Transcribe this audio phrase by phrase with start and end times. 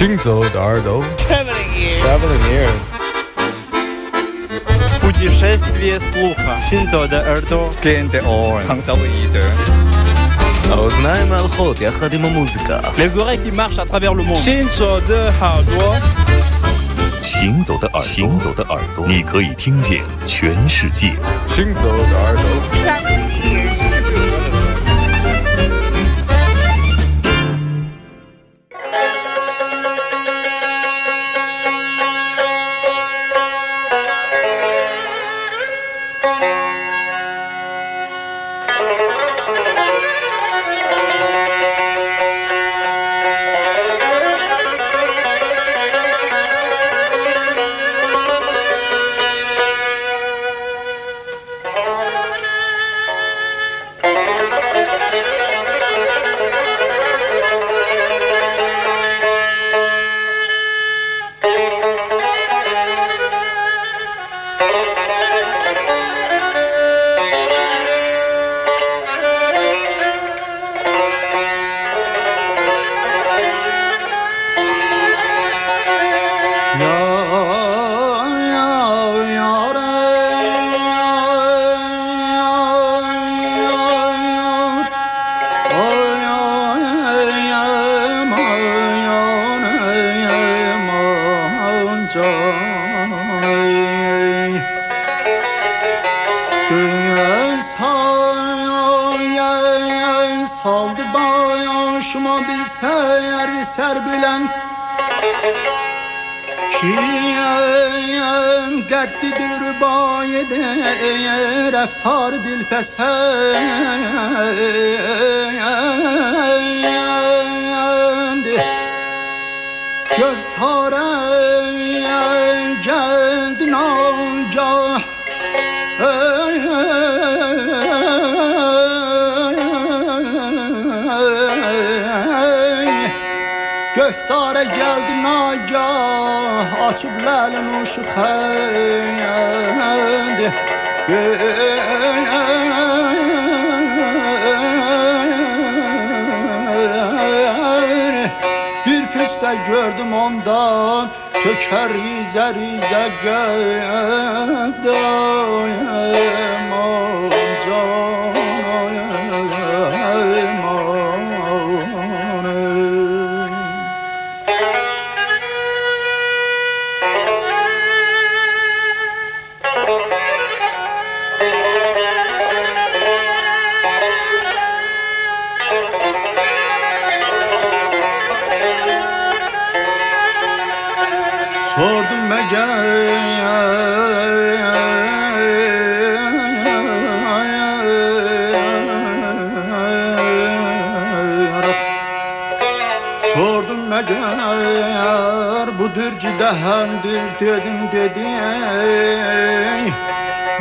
[0.00, 2.84] 行走的耳朵，Traveling ears， ，Traveling ears，
[5.00, 6.58] Путешествие слуха.
[6.68, 7.70] Синзо de Erdo.
[7.82, 8.66] Gen de oren.
[8.68, 9.44] Hangzalide.
[10.70, 12.80] האוזניים ההלכות יחד עם המוזיקה.
[12.98, 14.42] Les oreilles qui marchent à travers le monde.
[14.44, 16.00] Shinzo de Hardware，
[17.22, 21.12] 行走的耳朵，行走的耳朵，你可以听见全世界。
[21.54, 22.44] 行走的耳朵，
[100.63, 104.51] Saldı başıma bir ser ser Bülent
[106.79, 108.09] Kiyem
[108.89, 110.63] dertli bir rübayede
[111.71, 113.01] Reftar dilpesendi
[120.17, 121.11] Göftare
[122.83, 124.10] geldin ağabey
[135.23, 139.67] nagah açıb ləlin uşuq həyəndi
[148.85, 151.05] Bir püstə gördüm ondan
[151.41, 154.61] kökər izə izə qədəyəm
[156.81, 158.40] ancaq
[196.51, 198.27] Cihandır dedim dedi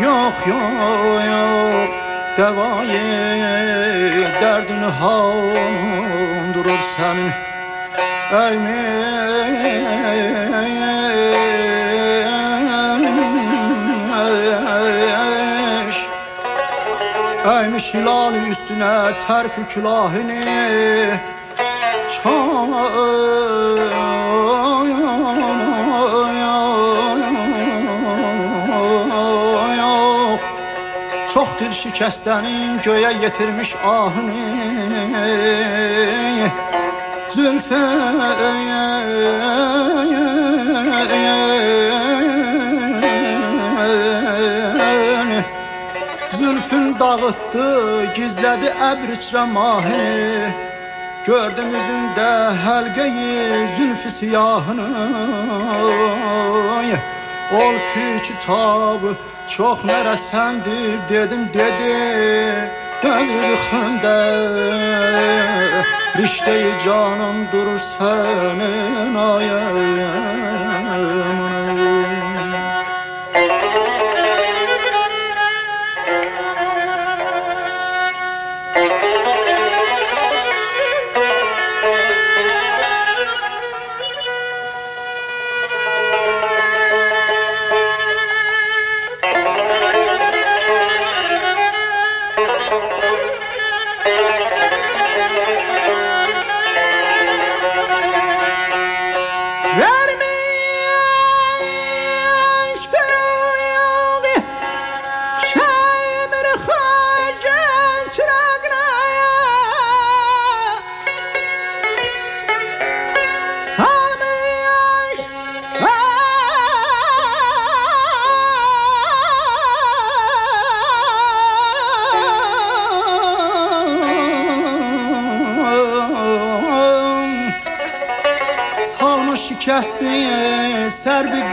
[0.03, 1.91] Yok yok yok
[2.39, 7.31] Devayı derdini handurur senin.
[8.33, 8.59] Ey
[15.87, 15.99] miş
[17.47, 18.95] Eymiş hilal üstüne
[19.27, 20.45] terfi külahını
[22.23, 24.10] Çağır.
[31.61, 34.33] Dil şikestenin göğe getirmiş ahını.
[37.31, 37.75] Zülfü
[46.31, 50.55] Zülfün dağıttı, gizledi əbr mahini
[51.27, 54.89] Gördüm yüzünde helgeyi, zülfü siyahını
[57.53, 59.03] Ol ki kitab
[59.51, 61.95] Çox nərəsəndir dedim dedi.
[63.03, 64.19] Dövr xəndə
[66.21, 66.55] Rişdə
[66.85, 70.13] canım durur sənin ayəyə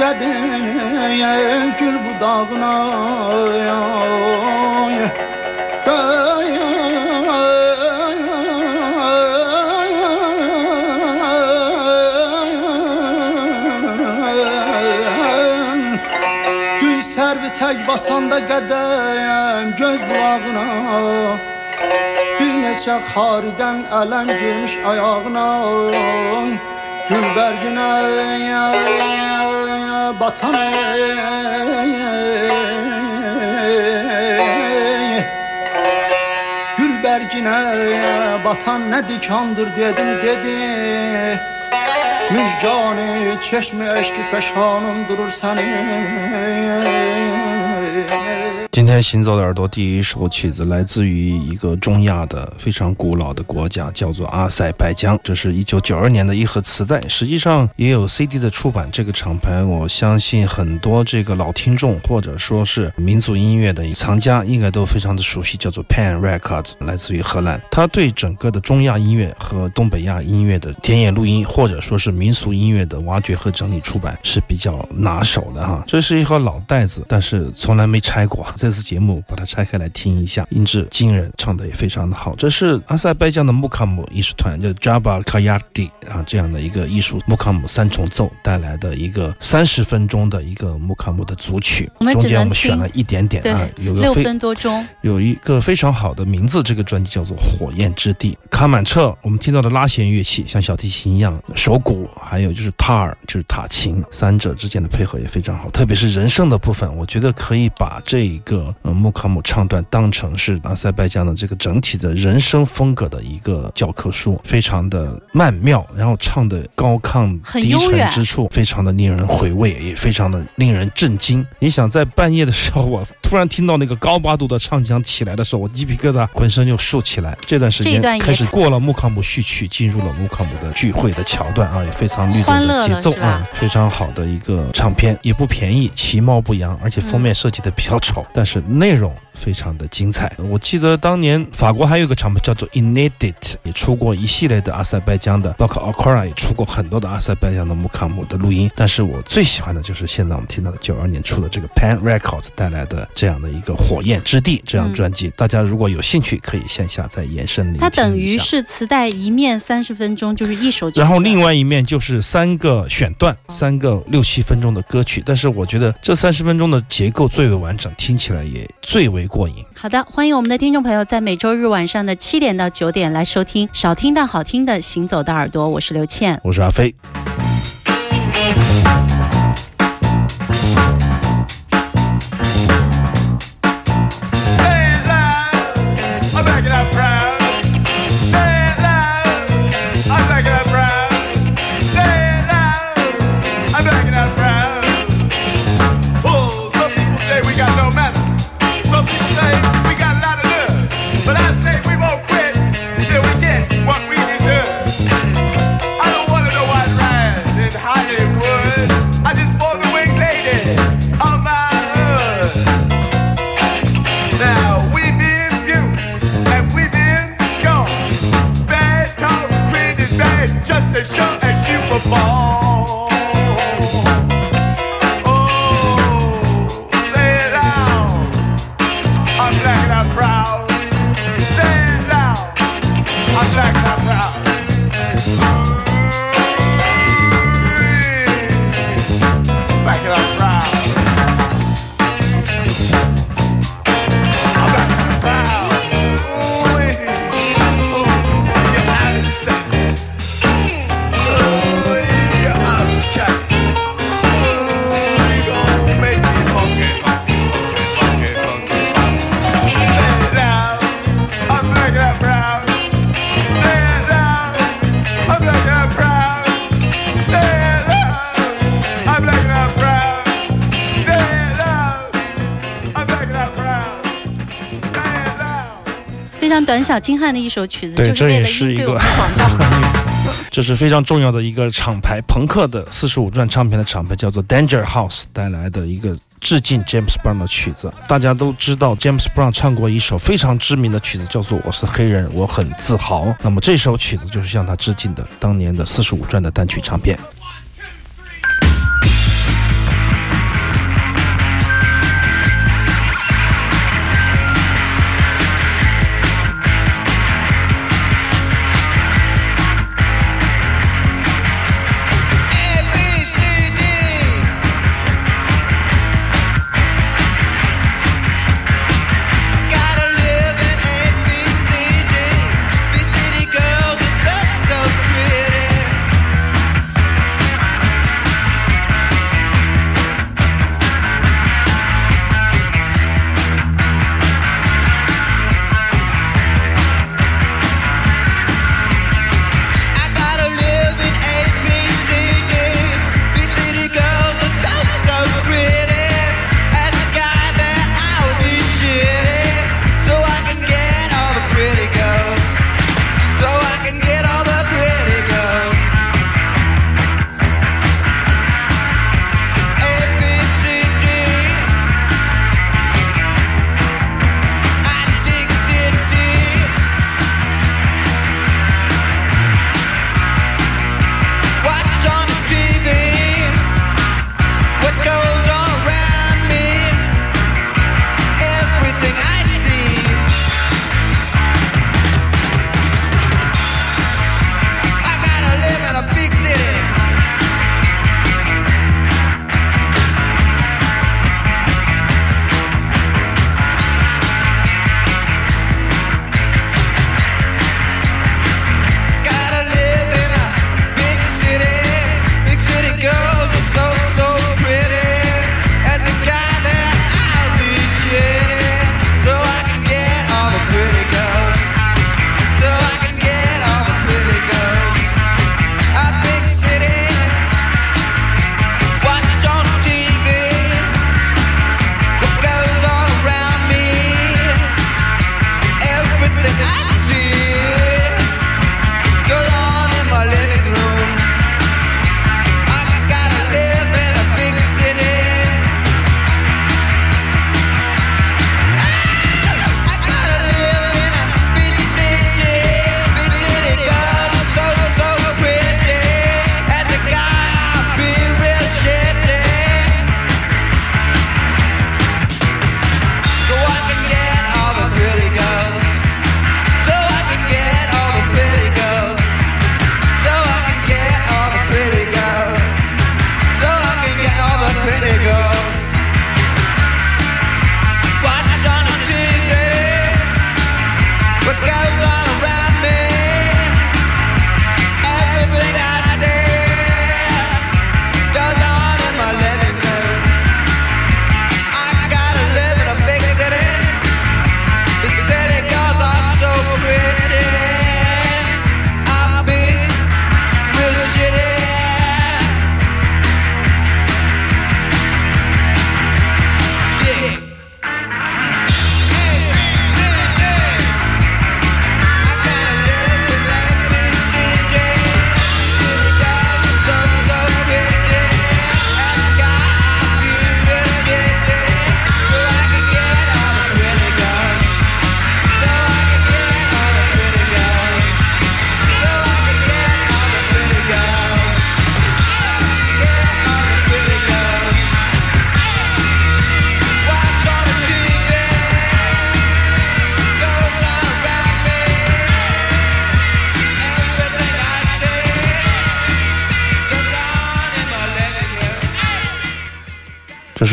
[0.07, 2.87] Söyledin gül budağına
[16.81, 20.67] Düz servi tek basanda qədəm göz bulağına.
[22.39, 25.47] Bir neçə xaridən ələm girmiş ayağına.
[27.09, 27.91] Gülbergine
[30.19, 30.55] batan
[36.77, 37.59] Gülbergine
[38.45, 40.57] batan ne dikandır dedi dedi.
[42.31, 47.46] Müjgani çeşmi eşki feşhanım durur seni.
[48.77, 55.19] 今天行走的耳朵第一首曲子来自于一个中亚的非常古老的国家，叫做阿塞拜疆。
[55.23, 58.87] 这是一九九二年的一盒磁带，实际上也有 CD 的出版。
[58.93, 67.59] 这个厂牌，我相信很多这个老听众或者说是民族音乐的藏家应该都非常的熟悉，叫做 Pan Records，来自于荷兰。
[67.71, 75.83] 他对整个的中亚音乐和东北亚音乐的田野录音，或者说是民俗音乐的挖掘和整理出版是比较拿手的哈。
[75.87, 78.45] 这是一盒老袋子，但是从来没拆过。
[78.67, 82.35] 这次节目把它拆开来听一下，音质惊人，唱的也非常的好。
[82.35, 91.89] 这是阿塞拜疆的木卡姆艺术团，叫 Jaba Kayakdi 啊，这样的一个艺术木卡姆三重奏带来的一个三十分钟的一个木卡姆的组曲。
[92.01, 94.85] 中间我们选了一点点啊，有个非六分多钟。
[94.99, 98.37] 有一个非常好的名字，这个专辑叫做《火焰之地》。
[98.49, 105.69] 卡满彻，我们听到的拉弦乐器像小提琴一样，手鼓，还有就是塔尔，就是塔琴，三者之间的配合也非常好。
[105.69, 121.45] 特别是人声的部分，我觉得可以把这一个呃穆卡姆唱段当成是阿塞拜疆的这个整体的人生风格的一个教科书，非常的曼妙，然后唱的高亢低沉之处，非常的令人回味，也非常的令人震惊。
[121.59, 127.37] 你想在半夜的时候，我突然听到那个高八度的唱腔起来的时候，我鸡皮疙瘩浑身就竖起来。
[127.45, 140.31] 这段时间开始过了穆卡姆序曲，进入了穆卡姆的聚会的桥段啊，也非常律动的节奏啊，非常好的一个唱片，也不便宜，其貌不扬，而且封面设计的比较丑，但是内容非常的精彩。
[140.37, 148.69] 我记得当年法国还有一个厂牌叫做 Inedit，也出过一系列的阿塞拜疆的，包括 Akora 也出过很多的阿塞拜疆的木卡姆的录音。
[148.75, 155.31] 但是我最喜欢的就是现在我们听到的九二年出的这个 Pan Records 带来的这样的一个《火焰之地》这张专辑。
[155.35, 160.89] 大家如果有兴趣，可以线下再延伸它等于是磁带一面三十分钟，就是一首。
[160.95, 165.21] 然后另外一面就是三个选段，三个六七分钟的歌曲。
[165.25, 169.65] 但是我觉得这三十分钟的结构最为完整，听起来也最为过瘾。
[169.75, 176.39] 好的，欢迎我们的听众朋友在每周日晚上的七点到九点来收听少听但好听的《行走的耳朵》，我是刘倩。
[176.43, 176.93] 我是阿飞。
[276.57, 280.33] 常短小精悍的一首曲子，对就是为了这也是一个应对我们的广告。
[280.49, 287.93] 这是非常重要的一个厂牌，朋克的四十五转唱片的厂牌叫做 Danger House 带来的一个致敬 James Brown 的曲子。
[288.07, 293.25] 大家都知道，James Brown 唱过一首非常知名的曲子，叫做《我是黑人，我很自豪》。
[293.43, 297.15] 那么这首曲子就是向他致敬的，当年的四十五转的单曲唱片。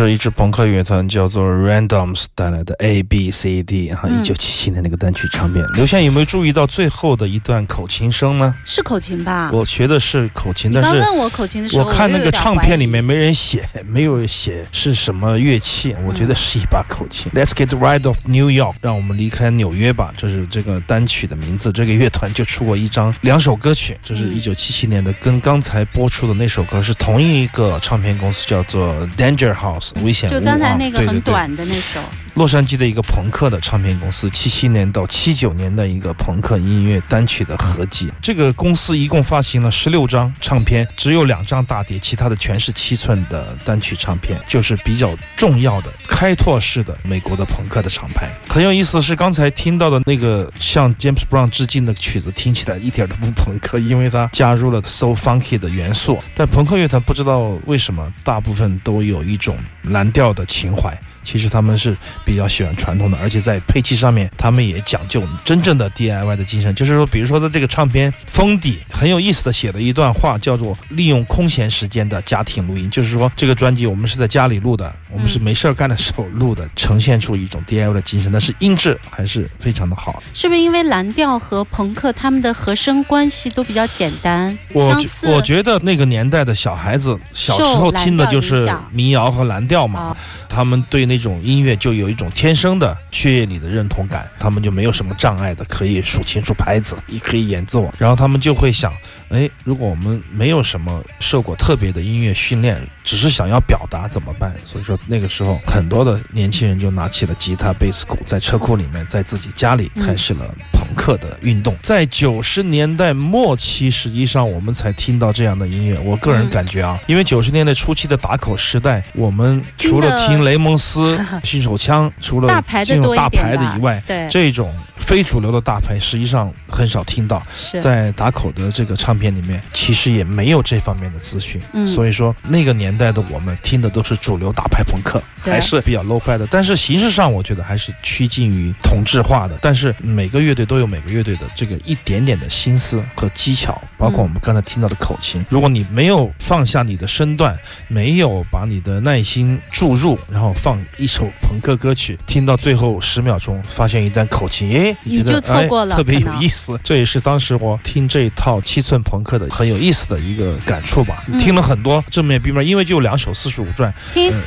[0.05, 5.65] 是一支朋克乐团，叫做 Randoms 带来的 A B C D 哈，嗯一九七七年那个单曲唱片。
[5.75, 8.55] 刘宪有没有注意到最后的一段口琴声呢？
[8.65, 9.51] 是口琴吧？
[9.53, 17.33] 我学的是口琴，但是刚问我口琴的时候，我看那个唱片里面没人写，没有写是什么乐器，我觉得是一把口琴。
[17.33, 21.73] Let's get right of New York，让我们离开纽约吧，这是这个单曲的名字。
[21.73, 32.01] 这个乐团就出过一张两首歌曲，这是嗯一九七七年的，跟刚才播出的那首歌是同一个唱片公司，叫做 Danger House 危险屋就刚才啊那个很短的那首，
[32.35, 38.13] 洛杉矶的一个朋克的唱片公司，七七年到七九年的一个朋克音乐单曲的合集。
[38.21, 48.29] 这个公司一共发行了十六张唱片，只有两张大碟，其他的全是七寸的单曲唱片，就是比较重要的开拓式的美国的朋克的厂牌。
[48.49, 56.19] 很有意思是刚才听到的那个向 James Brown 致敬的曲子，听起来一点都不朋克，因为它加入了 so funky 的元素。
[56.35, 60.93] 但朋克乐团不知道为什么大部分都有一种蓝调的情怀。
[61.25, 66.75] 其实他们是比较喜欢传统的，而且在配器上面，他们也讲究真正的 DIY 的精神。
[66.75, 80.23] 就是说，比如说他这个唱片封底很有意思的写了一段话，叫做“利用空闲时间的家庭录音”，就是说这个专辑我们是在家里录的，我们是没事儿干的时候录的，呈现出一种 DIY 的精神，但是音质还是非常的好。
[80.33, 85.33] 是不是因为蓝调和朋克他们的和声关系都比较简单，我觉相似？
[85.33, 90.17] 我觉得那个年代的小孩子小时候听的就是民谣和蓝调嘛，啊
[90.49, 98.93] 他们对那种音乐就有一种天生的血液里的认同感，他们就没有什么障碍的，可以数清楚拍子，也可以演奏，然后他们就会想，
[99.31, 104.55] 哎，如果我们没有什么受过特别的音乐训练，只是想要表达怎么办？
[104.65, 111.77] 所以说那个时候很多的年轻人就拿起了吉他、贝斯鼓，在车库里面，在自己家里开始了朋克的运动。
[111.83, 115.99] 在九十年代末期，实际上我们才听到这样的音乐。
[115.99, 121.04] 我个人嗯感觉啊，因为九十年代初期的打口时代，我们除了听雷蒙斯、
[121.45, 127.43] 新手枪，除了大牌的大牌的以外，对，这种非主流的大牌实际上很少听到。
[127.81, 136.47] 在打口的这个唱片里面，其实也没有这方面的资讯，嗯所以说那个年代的我们听的都是主流大牌朋克，还是比较 low fi 的。
[136.51, 139.59] 但是形式上，我觉得还是趋近于同质化的。
[139.61, 145.45] 但是每个乐队都有每个乐队的这个一点点的心思和技巧，包括我们刚才听到的口琴。
[145.49, 147.59] 如果你没有放下你的身段，
[147.89, 156.79] 没有把你的耐心注入，然后放一首朋克歌曲，听到最后十秒钟，发现一段口琴，诶，你就错过了哎特别有意思。
[156.85, 161.25] 这也是当时我听这一套七寸朋克的很有意思的一个感触吧。
[161.29, 164.41] 嗯听了很多正面、背面，因为就两首四十五转，听，嗯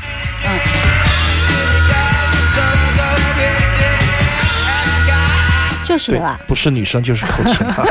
[0.46, 0.60] 嗯，
[5.98, 7.86] 就是吧，，不是女生就是口琴啊，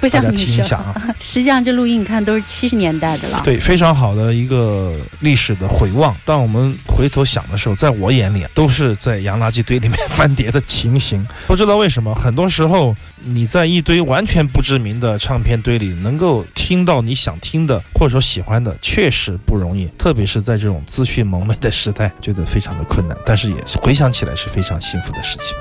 [0.00, 0.76] 不 大家像女生听一下。
[0.76, 0.94] 啊。
[1.20, 6.14] 实际上这录音你看都是七十年代的了，对，非常好的一个历史的回望。
[6.24, 11.26] 当我们回头想的时候，在我眼里啊都是在洋垃圾堆里面 翻碟的情形。
[11.46, 19.88] 不知道为什么，很多时候你在一堆完全不知名的唱片堆里，能够听到你想听的或者说喜欢的，确实不容易。
[19.98, 23.16] 特别是在这种资讯蒙昧的时代，觉得非常的困难。
[23.24, 25.56] 但是也回想起来是非常幸福的事情。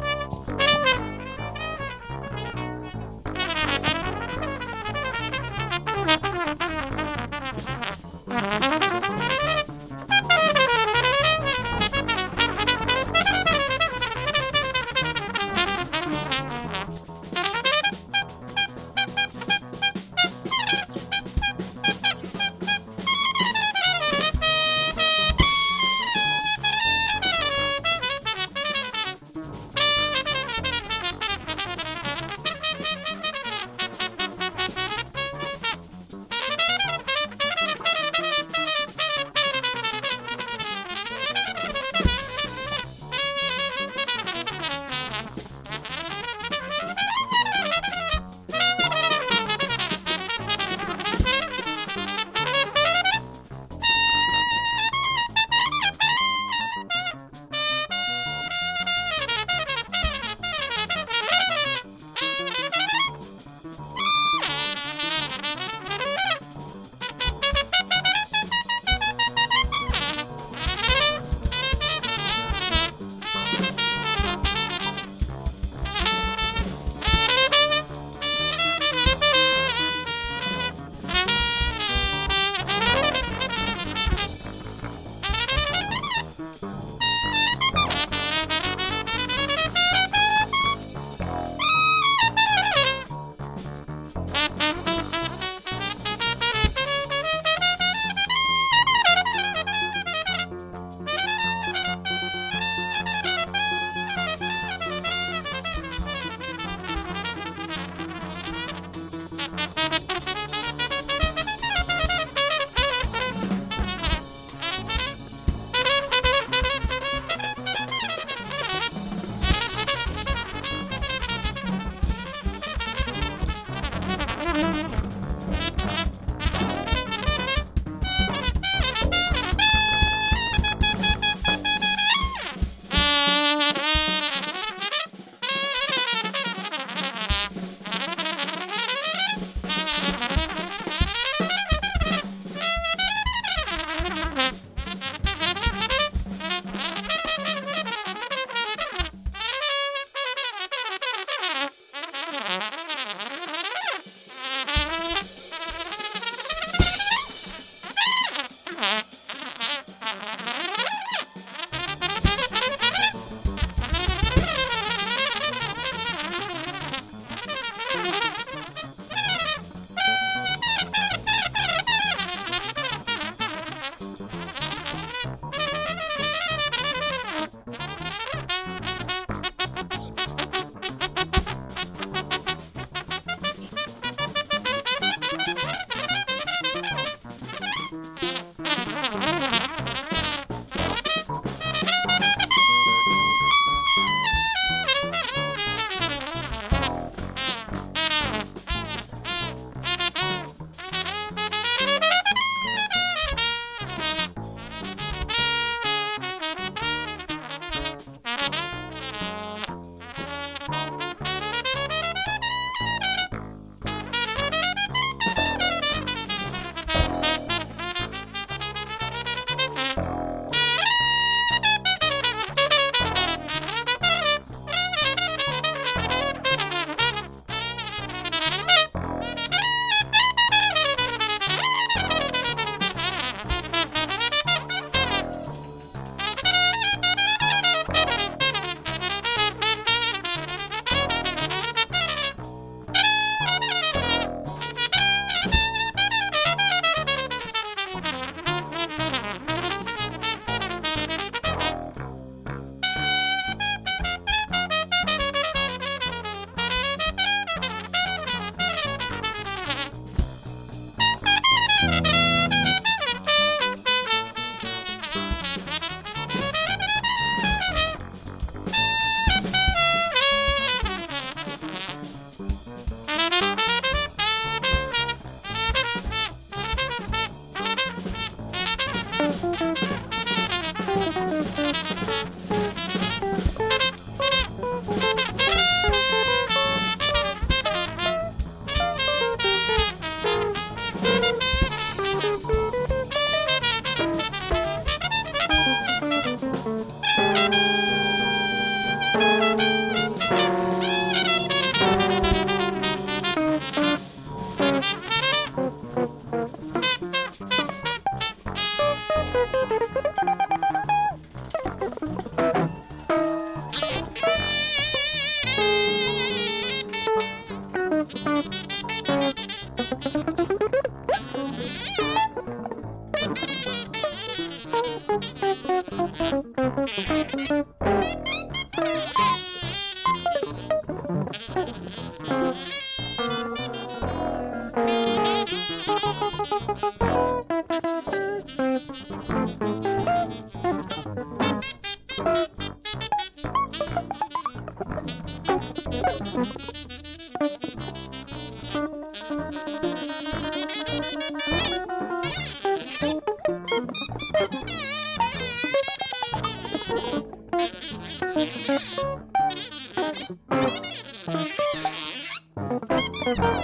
[363.24, 363.63] Bye.